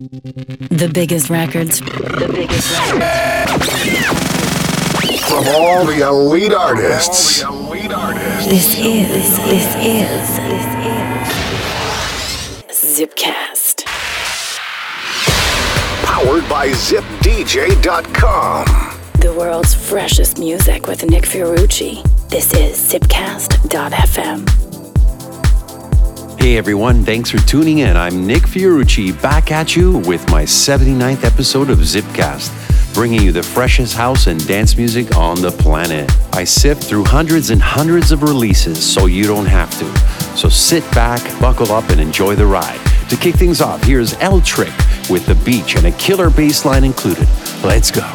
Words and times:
The 0.00 0.88
biggest 0.94 1.28
records. 1.28 1.80
The 1.80 2.30
biggest 2.32 2.70
records. 2.92 3.66
From 5.28 5.44
all 5.48 5.84
the 5.84 6.06
elite 6.06 6.52
artists. 6.52 7.42
This 8.44 8.78
is, 8.78 9.38
this 9.38 9.74
is, 9.74 10.36
this 10.38 10.68
is 12.70 13.00
Zipcast. 13.00 13.84
Powered 16.04 16.48
by 16.48 16.68
ZipDJ.com. 16.68 18.66
The 19.20 19.34
world's 19.36 19.74
freshest 19.74 20.38
music 20.38 20.86
with 20.86 21.04
Nick 21.10 21.24
Fiorucci. 21.24 22.04
This 22.28 22.54
is 22.54 22.78
Zipcast.fm. 22.92 24.67
Hey 26.48 26.56
everyone, 26.56 27.04
thanks 27.04 27.30
for 27.30 27.36
tuning 27.46 27.80
in. 27.80 27.94
I'm 27.94 28.26
Nick 28.26 28.44
Fiorucci 28.44 29.12
back 29.20 29.52
at 29.52 29.76
you 29.76 29.98
with 29.98 30.26
my 30.30 30.44
79th 30.44 31.22
episode 31.22 31.68
of 31.68 31.80
Zipcast, 31.80 32.94
bringing 32.94 33.20
you 33.20 33.32
the 33.32 33.42
freshest 33.42 33.94
house 33.94 34.28
and 34.28 34.44
dance 34.48 34.74
music 34.74 35.14
on 35.14 35.42
the 35.42 35.50
planet. 35.50 36.10
I 36.32 36.44
sift 36.44 36.82
through 36.84 37.04
hundreds 37.04 37.50
and 37.50 37.60
hundreds 37.60 38.12
of 38.12 38.22
releases 38.22 38.82
so 38.82 39.04
you 39.04 39.24
don't 39.24 39.44
have 39.44 39.70
to. 39.78 40.38
So 40.38 40.48
sit 40.48 40.90
back, 40.92 41.20
buckle 41.38 41.70
up, 41.70 41.90
and 41.90 42.00
enjoy 42.00 42.34
the 42.34 42.46
ride. 42.46 42.80
To 43.10 43.16
kick 43.18 43.34
things 43.34 43.60
off, 43.60 43.84
here's 43.84 44.14
L 44.14 44.40
Trick 44.40 44.72
with 45.10 45.26
The 45.26 45.34
Beach 45.44 45.76
and 45.76 45.84
a 45.84 45.92
killer 45.92 46.30
bass 46.30 46.64
line 46.64 46.82
included. 46.82 47.28
Let's 47.62 47.90
go. 47.90 48.10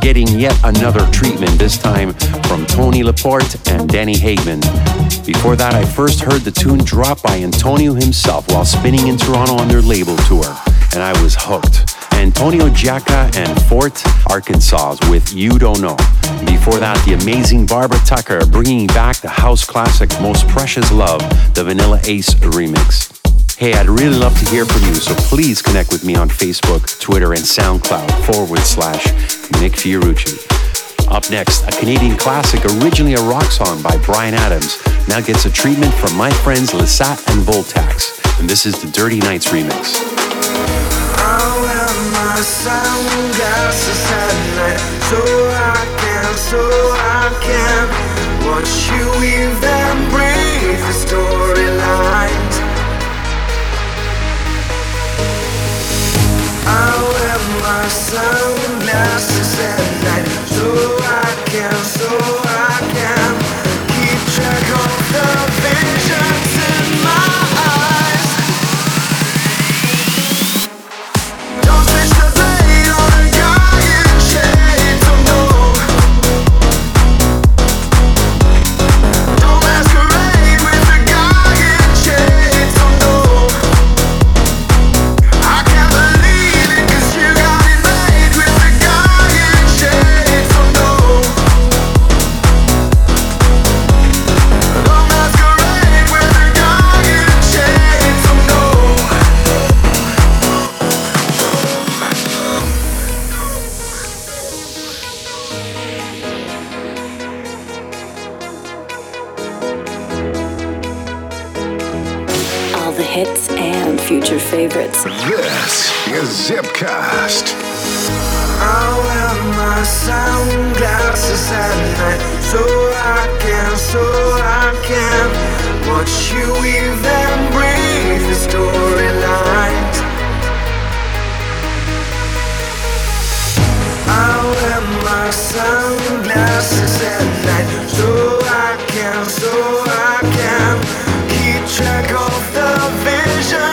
Getting 0.00 0.28
yet 0.28 0.56
another 0.64 1.06
treatment, 1.10 1.58
this 1.58 1.76
time 1.76 2.12
from 2.48 2.64
Tony 2.66 3.02
Laporte 3.02 3.56
and 3.68 3.88
Danny 3.88 4.14
Hagman. 4.14 4.62
Before 5.26 5.56
that, 5.56 5.74
I 5.74 5.84
first 5.84 6.20
heard 6.20 6.42
the 6.42 6.50
tune 6.50 6.78
dropped 6.78 7.22
by 7.22 7.38
Antonio 7.38 7.94
himself 7.94 8.48
while 8.48 8.64
spinning 8.64 9.08
in 9.08 9.16
Toronto 9.16 9.54
on 9.54 9.68
their 9.68 9.82
label 9.82 10.16
tour, 10.28 10.46
and 10.92 11.02
I 11.02 11.12
was 11.22 11.36
hooked. 11.38 11.94
Antonio 12.14 12.68
Giacca 12.68 13.36
and 13.36 13.62
Fort, 13.62 14.02
Arkansas 14.30 14.96
with 15.10 15.32
You 15.32 15.58
Don't 15.58 15.80
Know. 15.80 15.96
Before 16.46 16.78
that, 16.78 17.02
the 17.06 17.14
amazing 17.20 17.66
Barbara 17.66 18.00
Tucker 18.06 18.44
bringing 18.46 18.86
back 18.88 19.16
the 19.16 19.28
house 19.28 19.64
classic 19.64 20.10
Most 20.20 20.46
Precious 20.48 20.90
Love, 20.90 21.20
the 21.54 21.64
Vanilla 21.64 22.00
Ace 22.04 22.34
remix. 22.34 23.17
Hey, 23.58 23.74
I'd 23.74 23.88
really 23.88 24.16
love 24.16 24.38
to 24.38 24.48
hear 24.50 24.64
from 24.64 24.86
you, 24.86 24.94
so 24.94 25.12
please 25.16 25.60
connect 25.60 25.90
with 25.90 26.04
me 26.04 26.14
on 26.14 26.28
Facebook, 26.28 26.96
Twitter, 27.00 27.32
and 27.32 27.42
SoundCloud 27.42 28.08
forward 28.24 28.60
slash 28.60 29.04
Nick 29.60 29.72
Fiorucci. 29.72 30.38
Up 31.10 31.28
next, 31.28 31.66
a 31.66 31.72
Canadian 31.72 32.16
classic, 32.16 32.64
originally 32.64 33.14
a 33.14 33.22
rock 33.22 33.50
song 33.50 33.82
by 33.82 33.96
Bryan 34.06 34.34
Adams, 34.34 34.78
now 35.08 35.20
gets 35.20 35.44
a 35.44 35.50
treatment 35.50 35.92
from 35.94 36.16
my 36.16 36.30
friends 36.30 36.70
Lesat 36.70 37.18
and 37.34 37.42
Voltax, 37.42 38.14
and 38.38 38.48
this 38.48 38.64
is 38.64 38.80
the 38.80 38.88
Dirty 38.92 39.18
Nights 39.18 39.48
remix. 39.48 39.98
so 46.38 46.62
I 46.94 47.34
can, 47.42 47.88
watch 48.46 48.70
you 48.94 49.10
weave 49.18 49.64
and 49.64 50.10
breathe 50.12 51.27
my 57.88 57.94
sunglasses 57.94 59.60
at 59.60 60.02
night. 60.04 60.28
so 60.46 60.97
hits 113.18 113.48
and 113.48 114.00
future 114.00 114.38
favorites. 114.38 115.02
This 115.02 115.74
is 116.18 116.28
Zipcast. 116.46 117.46
I 118.62 118.84
wear 119.06 119.34
my 119.58 119.82
sunglasses 119.82 121.50
at 121.50 121.76
night 121.98 122.22
so 122.50 122.62
I 122.62 123.22
can, 123.42 123.76
so 123.76 124.02
I 124.62 124.68
can 124.88 125.26
watch 125.90 126.14
you 126.30 126.46
weave 126.62 127.02
and 127.20 127.40
breathe 127.54 128.24
the 128.30 128.38
storylines. 128.46 129.96
I 134.06 134.32
wear 134.54 134.80
my 135.08 135.30
sunglasses 135.30 136.94
at 137.14 137.26
night 137.48 137.68
so 137.98 138.08
I 138.44 138.70
can, 138.86 139.24
so 139.26 139.50
I 139.86 140.20
can 140.36 140.97
keep 141.78 141.86
track 141.86 142.10
of 142.12 142.54
the 142.54 142.70
visions 143.04 143.67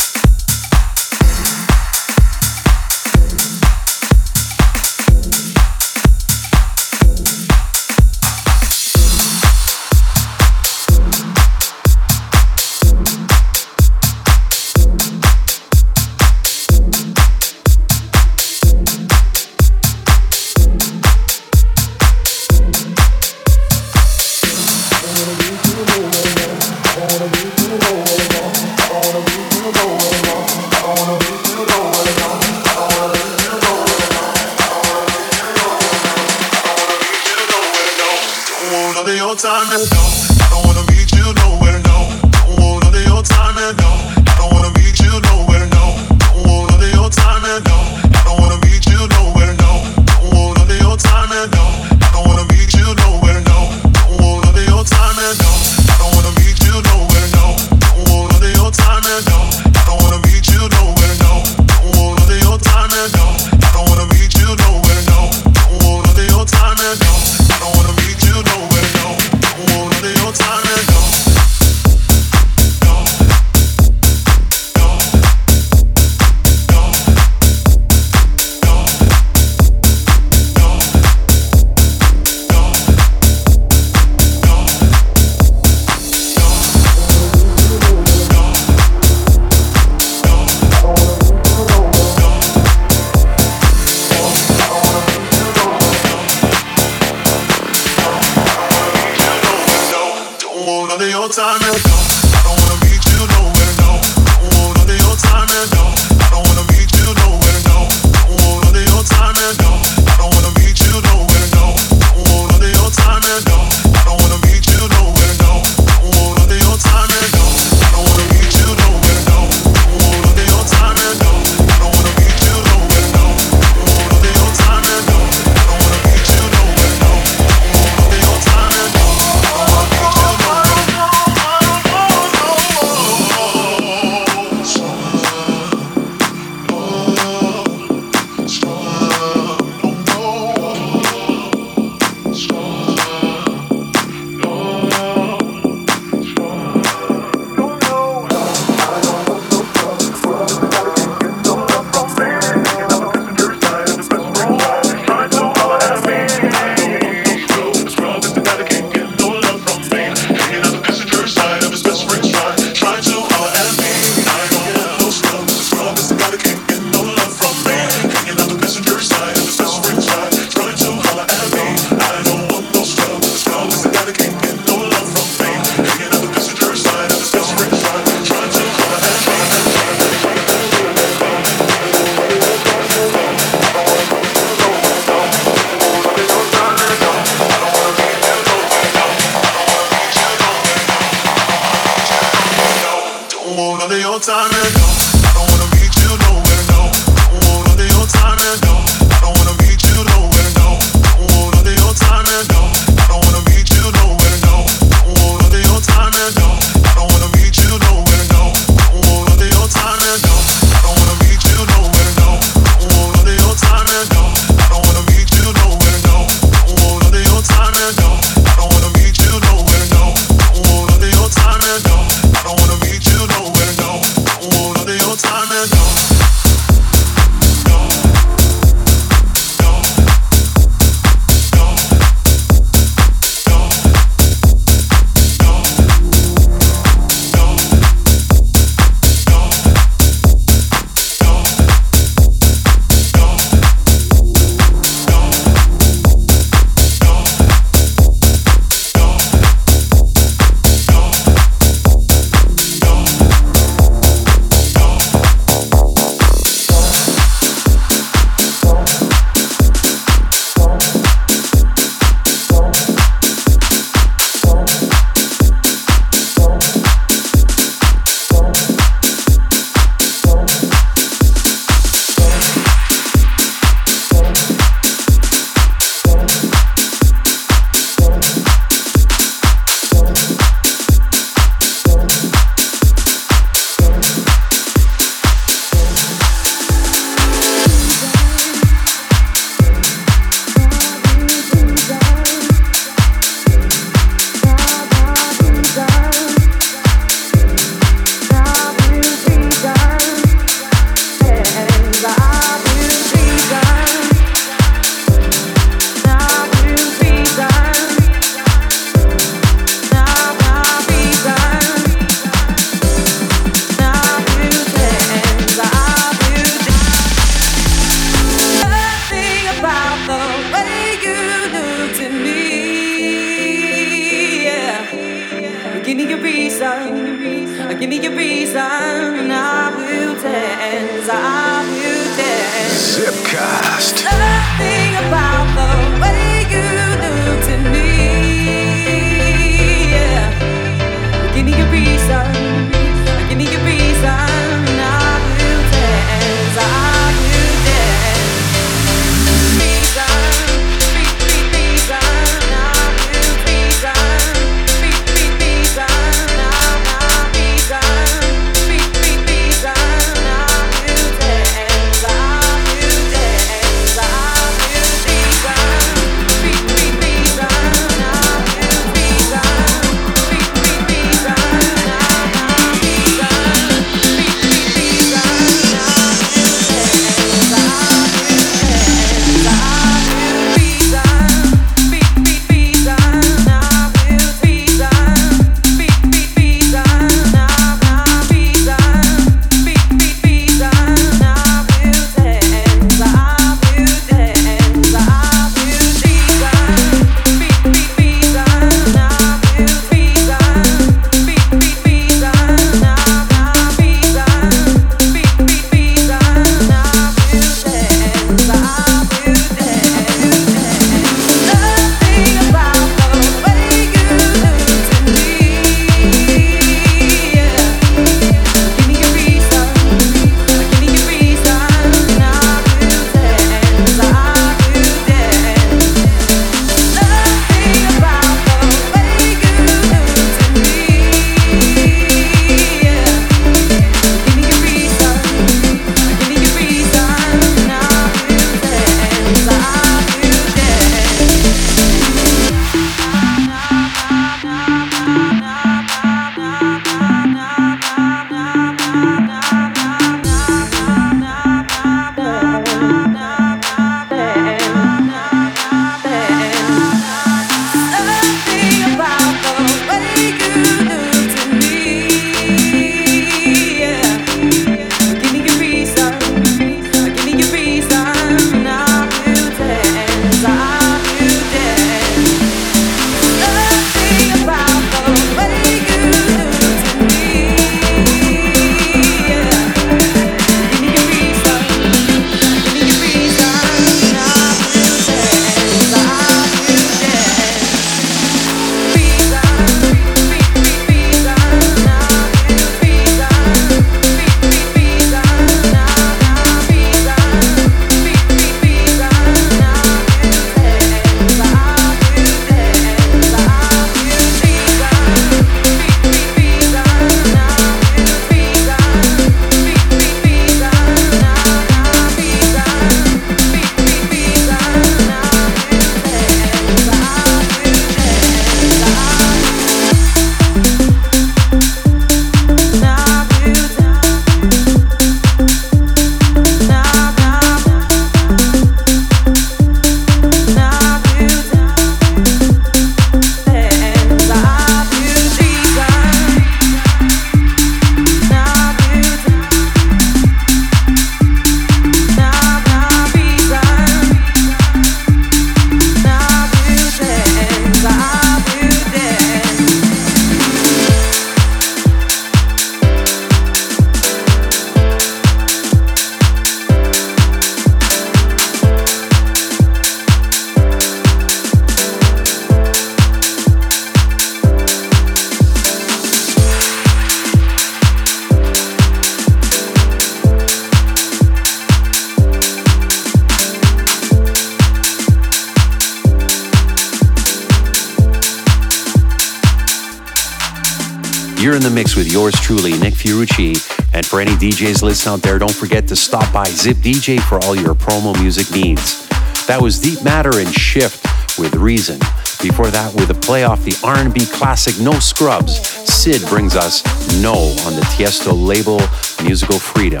DJs 584.64 584.82
listening 584.82 585.12
out 585.12 585.20
there, 585.20 585.38
don't 585.38 585.54
forget 585.54 585.86
to 585.88 585.94
stop 585.94 586.32
by 586.32 586.44
Zip 586.44 586.78
DJ 586.78 587.20
for 587.20 587.38
all 587.44 587.54
your 587.54 587.74
promo 587.74 588.18
music 588.18 588.50
needs. 588.50 589.06
That 589.46 589.60
was 589.60 589.78
Deep 589.78 590.02
Matter 590.02 590.38
and 590.38 590.48
Shift 590.48 591.04
with 591.38 591.54
Reason. 591.54 591.98
Before 592.40 592.70
that, 592.70 592.94
with 592.94 593.10
a 593.10 593.14
play 593.14 593.44
off 593.44 593.62
the 593.62 593.76
R&B 593.84 594.24
classic 594.32 594.80
No 594.80 594.92
Scrubs, 595.00 595.60
Sid 595.68 596.22
brings 596.30 596.56
us 596.56 596.82
No 597.20 597.34
on 597.66 597.76
the 597.76 597.84
Tiesto 597.92 598.32
label 598.32 598.80
Musical 599.22 599.58
Freedom. 599.58 600.00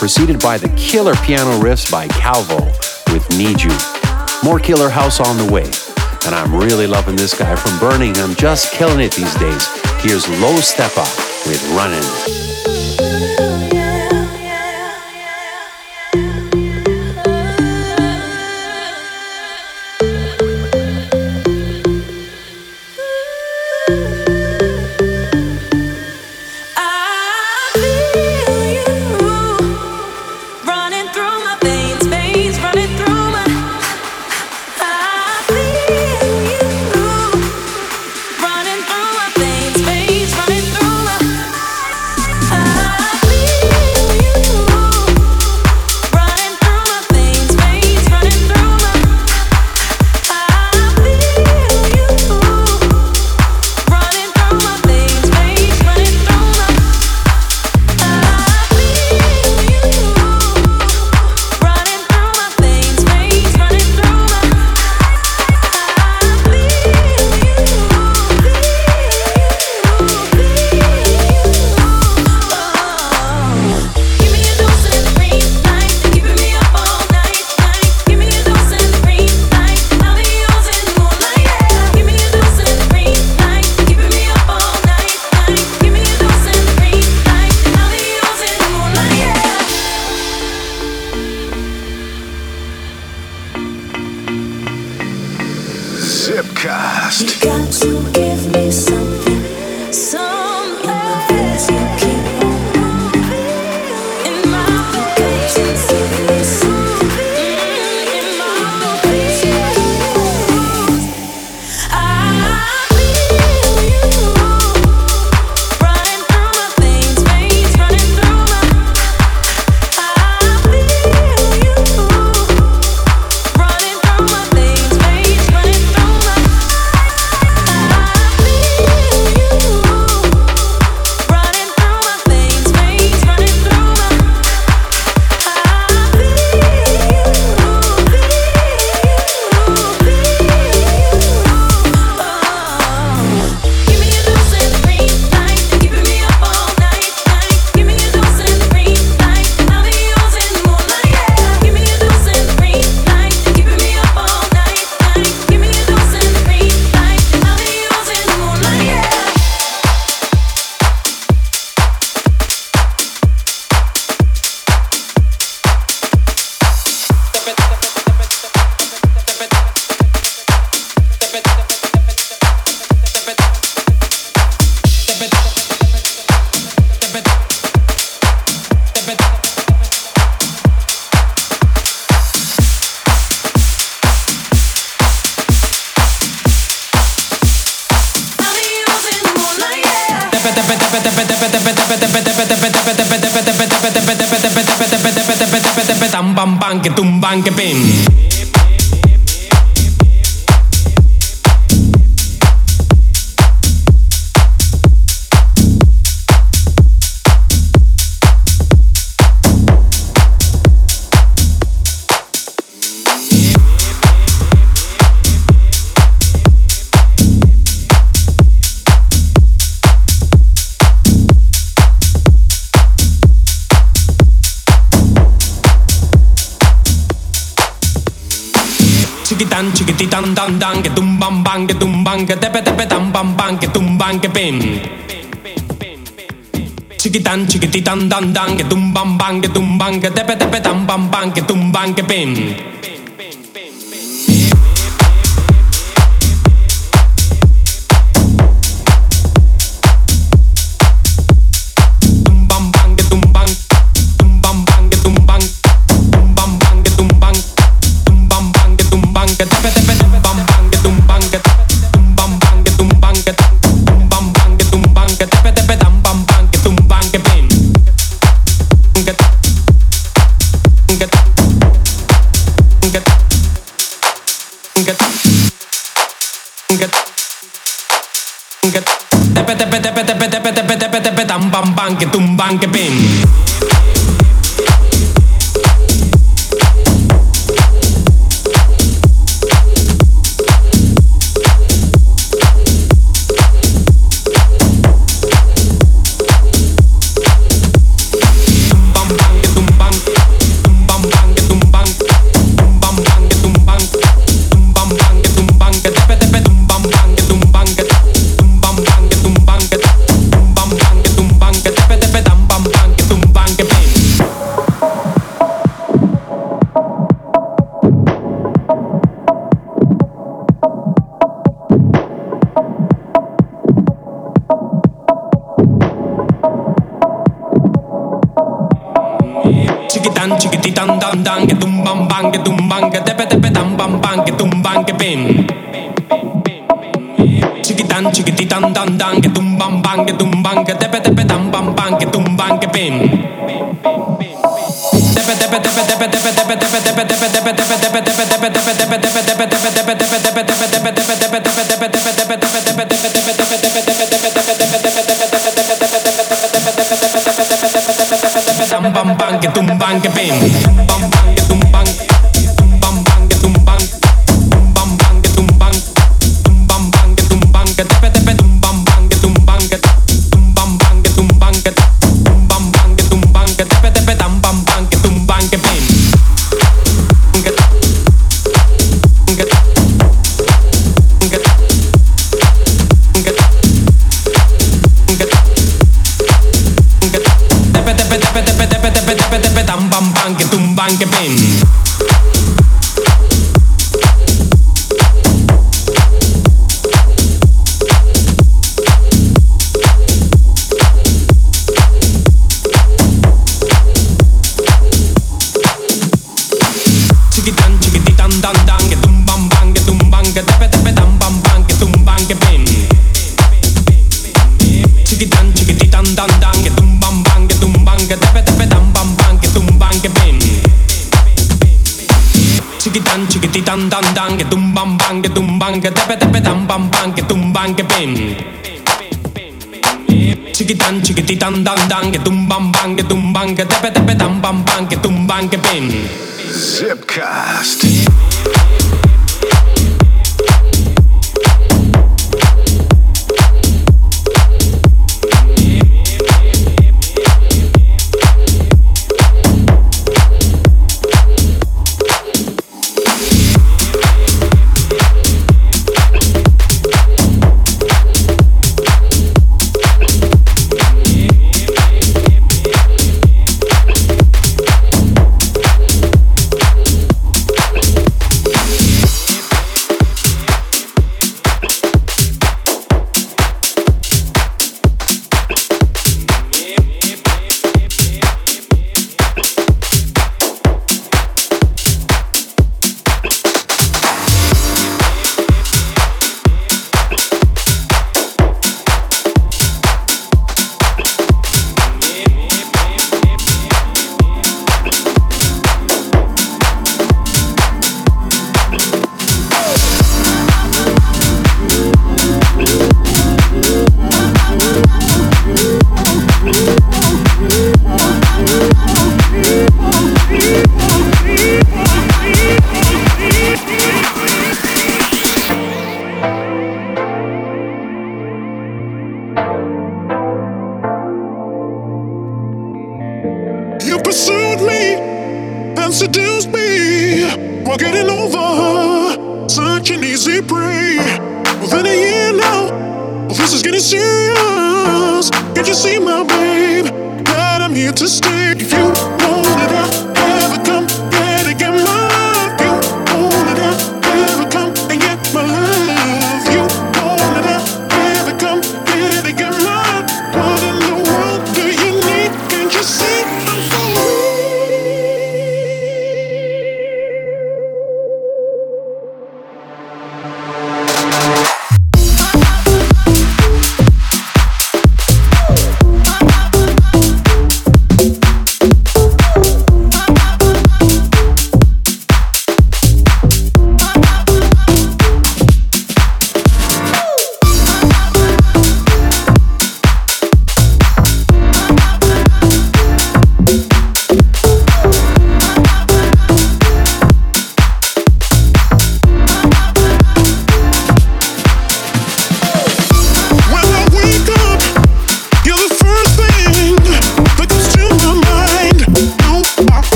Preceded 0.00 0.40
by 0.40 0.56
the 0.56 0.70
killer 0.70 1.14
piano 1.16 1.60
riffs 1.60 1.92
by 1.92 2.08
Calvo 2.08 2.64
with 3.12 3.28
Need 3.36 3.60
You. 3.60 3.76
More 4.42 4.58
killer 4.58 4.88
house 4.88 5.20
on 5.20 5.36
the 5.36 5.52
way. 5.52 5.68
And 6.24 6.34
I'm 6.34 6.54
really 6.54 6.86
loving 6.86 7.16
this 7.16 7.38
guy 7.38 7.54
from 7.56 7.78
Birmingham, 7.78 8.34
just 8.36 8.72
killing 8.72 9.00
it 9.00 9.12
these 9.12 9.34
days. 9.34 9.66
Here's 10.00 10.26
Low 10.40 10.56
Steppa 10.64 11.04
with 11.46 11.60
Running. 11.76 12.37
Chiquititan 230.08 230.34
dan 230.34 230.58
dan 230.58 230.82
que 230.82 230.90
tumban 230.96 231.44
bang 231.44 231.66
que 231.66 231.74
tumban 231.74 232.26
que 232.26 232.34
tepe 232.36 232.62
tepe 232.62 232.86
bam 233.12 233.36
bang 233.36 233.58
que 233.58 233.66
tumban 233.66 234.18
que 234.18 234.28
pim 234.28 234.60
chiquitan 236.98 237.46
chiquititan 237.46 238.08
dan 238.08 238.32
dan 238.32 238.56
que 238.56 238.64
tumban 238.64 239.18
bang 239.18 239.40
que 239.42 239.48
tumban 239.48 240.00
que 240.00 240.08
tepe 240.10 240.34
tepe 240.36 240.60
bam 240.86 241.10
bang 241.10 241.30
que 241.32 241.42
tumban 241.42 241.94
que 241.94 242.02
pim 242.02 242.77
Bank 282.48 282.72
bin. 282.72 282.97
bang 332.08 332.32
que 332.32 332.38
tumbang 332.44 332.90
que 332.90 333.00
tepe 333.00 333.24
tepe 333.30 333.50
tam 333.54 333.76
bam 333.76 334.00
bang 334.00 334.24
que 334.24 334.32
tumbang 334.32 334.84
que 334.84 334.92
pim 334.94 335.20
chiquitán 337.62 338.12
chiquititán 338.12 338.72
dan 338.74 338.98
dan 338.98 339.20
que 339.20 339.28
tumbam 339.34 339.82
bang 339.82 340.06
que 340.06 340.12
tumbang 340.12 340.64
que 340.64 340.74
tepe 340.74 340.98
tepe 341.00 341.24
tam 341.28 341.50
bam 341.50 341.74
bang 341.76 341.98
que 342.00 342.06
tumbang 342.12 342.58
que 342.60 342.68
pim 342.68 342.94
tepe 345.14 345.34
tepe 345.40 345.58
tepe 345.64 345.84
tepe 345.88 346.06
tepe 346.08 346.48
tepe 346.48 346.64
tepe 346.64 347.04
tepe 347.14 347.52
tepe 347.52 347.52
tepe 347.54 347.92
tepe 347.94 348.12
tepe 348.12 348.28
tepe 348.28 348.48
tepe 348.48 348.72
tepe 349.28 349.44
tepe 349.44 349.52
tepe 349.52 350.58
bang 358.70 358.92
bang 358.92 359.16
bang 359.18 359.40
que 359.40 359.48
tum 359.48 359.66
bang 359.78 360.00
que 360.00 360.10
pim 360.10 360.34
bam 360.88 361.07
Chiquitita, 431.08 431.48
dan, 431.64 431.88
dan, 431.88 432.12
que 432.12 432.18
tumban, 432.18 432.70
ban, 432.70 432.94
que 432.94 433.02
tumban, 433.02 433.56
que 433.56 433.64
tepe, 433.64 433.90
tepe, 433.90 434.14
dan 434.14 434.42
bam 434.42 434.62
bam, 434.62 434.86
que 434.86 434.96
tumban, 434.98 435.48
que 435.48 435.56
pin. 435.56 435.87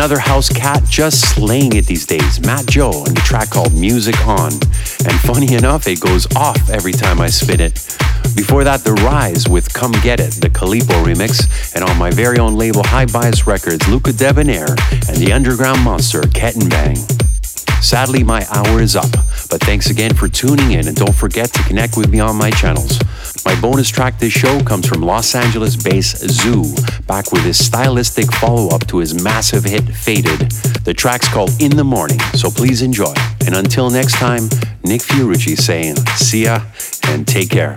Another 0.00 0.18
house 0.18 0.48
cat 0.48 0.82
just 0.88 1.34
slaying 1.34 1.76
it 1.76 1.84
these 1.84 2.06
days, 2.06 2.40
Matt 2.40 2.66
Joe, 2.66 3.04
and 3.06 3.14
the 3.14 3.20
track 3.20 3.50
called 3.50 3.74
Music 3.74 4.18
On. 4.26 4.50
And 4.50 5.12
funny 5.20 5.52
enough, 5.60 5.86
it 5.86 6.00
goes 6.00 6.26
off 6.34 6.70
every 6.70 6.92
time 6.92 7.20
I 7.20 7.26
spin 7.26 7.60
it. 7.60 7.74
Before 8.34 8.64
that, 8.64 8.80
The 8.82 8.94
Rise 9.04 9.46
with 9.46 9.70
Come 9.74 9.92
Get 10.02 10.18
It, 10.18 10.32
the 10.40 10.48
Calipo 10.48 11.04
remix, 11.04 11.74
and 11.74 11.84
on 11.84 11.98
my 11.98 12.10
very 12.10 12.38
own 12.38 12.56
label 12.56 12.82
High 12.82 13.04
Bias 13.04 13.46
Records, 13.46 13.86
Luca 13.88 14.12
Debonaire 14.12 14.70
and 15.06 15.18
the 15.18 15.34
underground 15.34 15.84
monster 15.84 16.22
Kettenbang. 16.22 16.70
Bang. 16.70 17.20
Sadly, 17.82 18.22
my 18.22 18.46
hour 18.50 18.80
is 18.80 18.96
up, 18.96 19.10
but 19.50 19.60
thanks 19.60 19.90
again 19.90 20.14
for 20.14 20.28
tuning 20.28 20.70
in 20.70 20.88
and 20.88 20.96
don't 20.96 21.14
forget 21.14 21.52
to 21.52 21.62
connect 21.64 21.98
with 21.98 22.08
me 22.08 22.20
on 22.20 22.36
my 22.36 22.50
channels. 22.50 22.98
My 23.44 23.58
bonus 23.60 23.88
track 23.88 24.18
this 24.18 24.32
show 24.32 24.60
comes 24.62 24.86
from 24.86 25.02
Los 25.02 25.34
Angeles 25.34 25.76
bass 25.76 26.14
Zhu, 26.22 26.64
back 27.06 27.32
with 27.32 27.42
his 27.42 27.64
stylistic 27.64 28.30
follow 28.34 28.68
up 28.74 28.86
to 28.88 28.98
his 28.98 29.22
massive 29.22 29.64
hit 29.64 29.82
Faded. 29.82 30.50
The 30.84 30.94
track's 30.94 31.28
called 31.28 31.50
In 31.60 31.70
the 31.70 31.84
Morning, 31.84 32.20
so 32.34 32.50
please 32.50 32.82
enjoy. 32.82 33.14
And 33.46 33.54
until 33.54 33.90
next 33.90 34.14
time, 34.14 34.44
Nick 34.84 35.00
Fiorucci 35.02 35.56
saying, 35.56 35.96
see 36.16 36.44
ya 36.44 36.62
and 37.08 37.26
take 37.26 37.50
care. 37.50 37.76